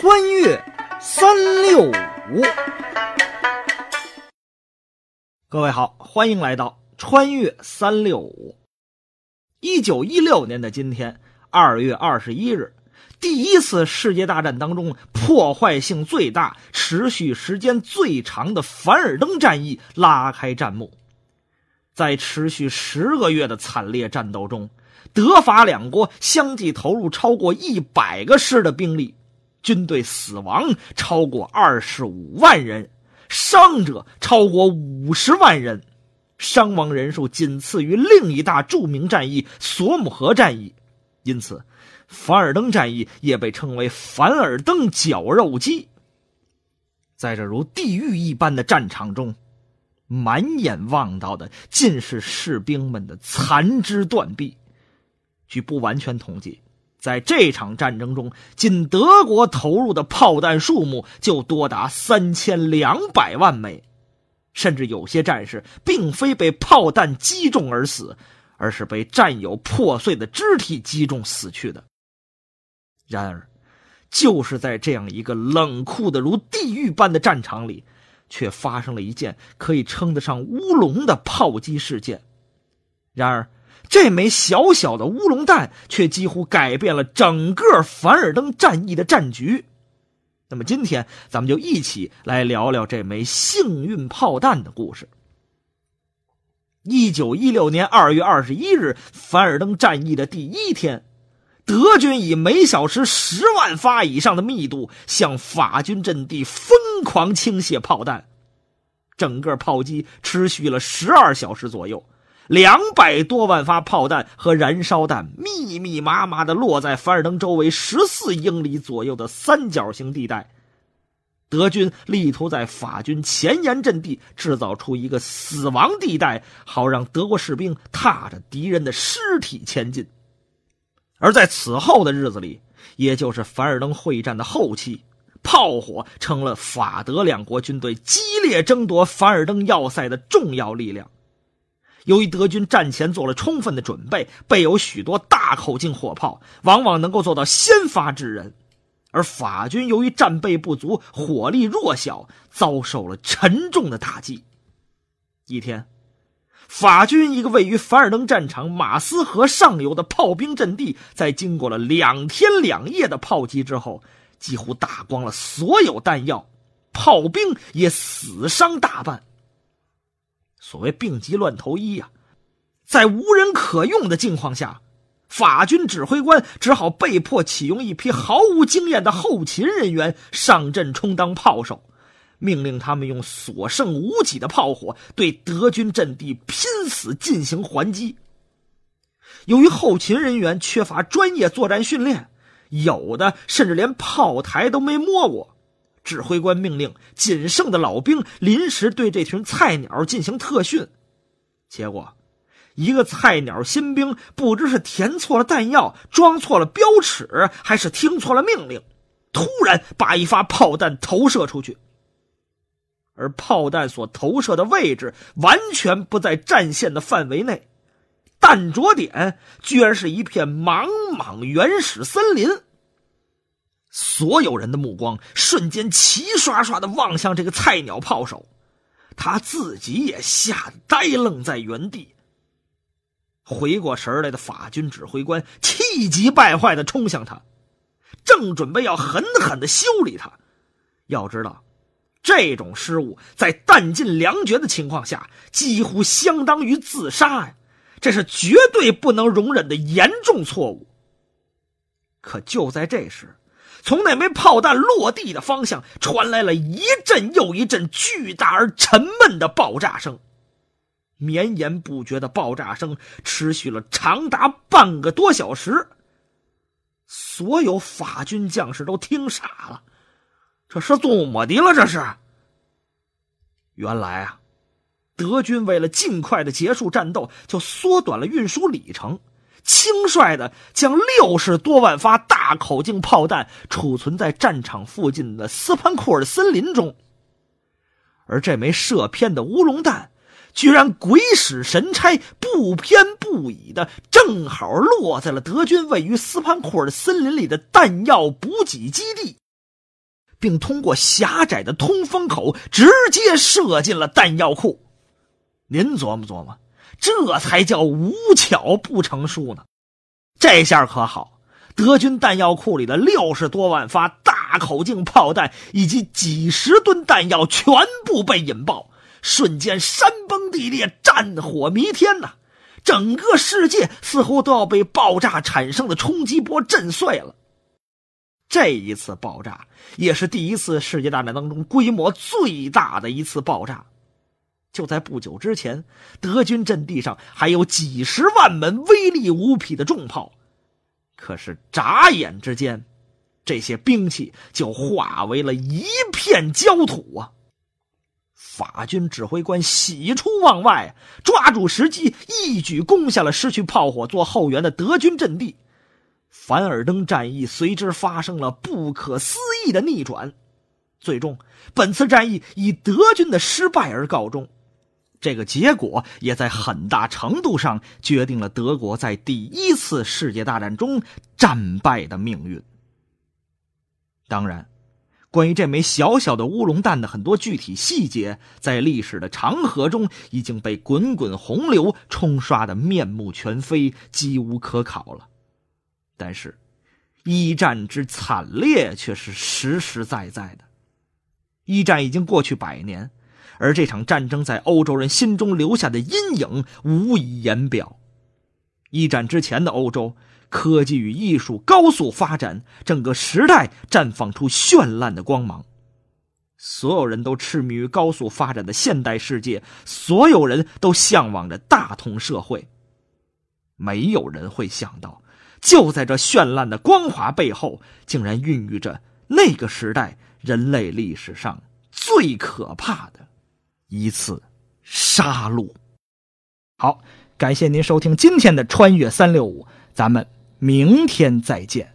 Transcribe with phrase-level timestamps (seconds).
[0.00, 0.64] 穿越
[0.98, 1.92] 三六五，
[5.46, 8.56] 各位好，欢迎来到穿越三六五。
[9.60, 12.72] 一九一六年的今天，二月二十一日，
[13.20, 20.90] 第一次世界大战当中破坏性最大、持续时间最长的凡尔登战役拉开战幕。
[21.92, 24.70] 在持续十个月的惨烈战斗中，
[25.12, 29.14] 德法两国相继投入超过一百个师的兵力。
[29.62, 32.88] 军队死亡超过二十五万人，
[33.28, 35.82] 伤者超过五十万人，
[36.38, 40.74] 伤亡人数仅次于另一大著名战役——索姆河战役。
[41.22, 41.62] 因此，
[42.08, 45.88] 凡尔登战役也被称为“凡尔登绞肉机”。
[47.14, 49.34] 在这如地狱一般的战场中，
[50.06, 54.56] 满眼望到的尽是士兵们的残肢断臂。
[55.46, 56.58] 据不完全统计。
[57.00, 63.82] 在这场战争中，仅德国投入的炮弹数目就多达三千两百万枚，
[64.52, 68.14] 甚至有些战士并非被炮弹击中而死，
[68.58, 71.82] 而是被战友破碎的肢体击中死去的。
[73.08, 73.48] 然而，
[74.10, 77.82] 就是在这样一个冷酷的如地狱般的战场里，
[78.28, 82.20] 却发生了一件可以称得上乌龙的炮击事件。
[83.14, 83.48] 然而。
[83.90, 89.66] 这枚小小的乌龙弹却几乎改变了整个凡尔登战役的战局。
[90.48, 95.08] 那么，今天咱们就一起来聊聊这枚幸运炮弹的故事。
[96.84, 101.04] 一九一六年二月二十一日，凡尔登战役的第一天，
[101.64, 108.28] 德军以每小时十万发以上的密度向法军阵地疯狂倾泻炮弹，
[109.16, 112.04] 整个炮击持续了十二小时左右。
[112.50, 120.50] 两百多万发炮弹和燃烧弹密密麻麻的落在凡尔登周围十四英里左右的三角形地带，
[121.48, 130.04] 德军力图在法军前沿阵地制造出一个死亡地带，好让德国士兵踏着敌人的尸体前进。
[131.20, 132.60] 而在此后的日子里，
[132.96, 135.04] 也就是凡尔登会战的后期，
[135.44, 141.08] 炮火成了法德两国军队激烈争夺凡尔登要塞的重要力量。
[142.04, 148.52] 由于德军战前做了充分的准备，备有许多大口径火炮，往往能够做到先发制人；
[149.10, 154.44] 而法军由于战备不足，火力弱小，遭受了沉重的打击。
[155.46, 155.86] 一天，
[156.68, 164.02] 法军一个位于凡尔登战场马斯河上游的炮兵阵地，在经过了两天两夜的炮击之后，
[164.38, 166.46] 几乎打光了所有弹药，
[166.92, 169.22] 炮兵也死伤大半。
[170.60, 172.10] 所谓病急乱投医呀，
[172.86, 174.82] 在无人可用的境况下，
[175.28, 181.82] 法军指挥官只好被迫启用一批毫无经验的后勤人员上阵充当炮手，
[182.38, 188.16] 命令他们用所剩无几的炮火对德军阵地拼死进行还击。
[189.46, 192.28] 由于后勤人员缺乏专业作战训练，
[192.68, 195.56] 有的甚至连炮台都没摸过。
[196.02, 200.88] 指挥官命令仅剩的老兵临时对这群菜鸟进行特训，
[201.68, 202.14] 结果，
[202.74, 208.82] 一个菜鸟新兵不知是填错了弹药、装错了标尺，还是听错了命令，
[209.32, 211.76] 突然把一发炮弹投射出去，
[213.14, 217.68] 而炮弹所投射的位置完全不在战线的范围内，
[218.40, 222.48] 弹着点居然是一片茫茫原始森林。
[223.90, 228.46] 所有人的目光瞬间齐刷刷的望向这个菜鸟炮手，
[229.16, 232.14] 他自己也吓得呆愣在原地。
[233.42, 237.42] 回过神来的法军指挥官气急败坏的冲向他，
[238.24, 240.32] 正准备要狠狠的修理他。
[241.08, 241.64] 要知道，
[242.22, 247.56] 这种失误在弹尽粮绝的情况下，几乎相当于自杀呀！
[248.00, 250.86] 这是绝对不能容忍的严重错误。
[252.20, 253.36] 可就在这时，
[253.82, 260.18] 从那枚炮弹落地的方向传来了一阵又一阵巨大而沉闷的爆炸声，
[261.16, 265.88] 绵延不绝的爆炸声持续了长达半个多小时。
[267.06, 269.82] 所有法军将士都听傻了，
[270.68, 271.74] 这是怎么的了？
[271.74, 272.00] 这是？
[273.74, 274.38] 原来啊，
[275.16, 279.18] 德军为了尽快的结束战斗，就缩短了运输里程。
[279.64, 286.94] 轻率的将六十多万发大口径炮弹储存在战场附近的斯潘库尔森林中，
[288.26, 290.10] 而这枚射偏的乌龙弹，
[290.52, 299.36] 居然鬼使神差，不偏不倚的正好落在了德军位于斯潘库尔森林里的弹药补给基地。
[300.40, 304.80] 并通过狭窄的通风口直接射进了弹药库。
[305.66, 306.56] 您琢磨琢磨，
[307.00, 309.64] 这才叫无巧不成书呢。
[310.38, 311.38] 这下可好，
[311.74, 317.74] 德军弹药库里的六十多万发大口径炮弹以及几十吨弹药全
[318.04, 318.90] 部被引爆，
[319.22, 322.34] 瞬间山崩地裂，战火弥天呐！
[322.82, 327.34] 整个世界似乎都要被爆炸产生的冲击波震碎了。
[328.48, 333.84] 这一次爆炸也是第一次世界大战当中规模最大的一次爆炸。
[334.72, 335.84] 就在不久之前，
[336.20, 340.32] 德军阵地上还有几十万门威力无匹的重炮，
[341.16, 342.84] 可是眨眼之间，
[343.44, 347.32] 这些兵器就化为了一片焦土啊！
[348.34, 350.94] 法军指挥官喜出望外，
[351.24, 355.56] 抓住时机，一举攻下了失去炮火做后援的德军阵地。
[356.28, 360.32] 凡尔登战役随之发生了不可思议的逆转，
[361.00, 361.36] 最终
[361.74, 364.48] 本次战役以德军的失败而告终。
[365.20, 371.02] 这个结果也在很大程度上决定了德国在第一次世界大战中
[371.36, 372.62] 战败的命运。
[374.26, 374.68] 当然，
[375.30, 385.28] 关于这枚小小的乌龙弹的很多具体细节，在历史的长河中已经被滚滚洪流冲刷的面目全非，几无可考了。
[386.16, 386.58] 但是，
[387.24, 390.64] 一战之惨烈却是实实在在的。
[391.66, 393.10] 一战已经过去百年。
[393.58, 397.96] 而这场战争在欧洲人心中留下的阴影无以言表。
[398.90, 400.16] 一战之前的欧洲，
[400.48, 405.64] 科技与艺术高速发展，整个时代绽放出绚烂的光芒。
[406.62, 412.68] 所有人都痴迷于高速发展的现代世界，所有人都向往着大同社会。
[413.76, 415.22] 没有人会想到，
[415.62, 423.26] 就在这绚烂的光华背后，竟然孕育着那个时代人类历史上最可怕的。
[423.90, 424.42] 一次
[424.82, 425.70] 杀戮。
[426.78, 427.02] 好，
[427.36, 430.26] 感谢您收听今天的《穿越三六五》，咱们
[430.58, 431.92] 明天再见。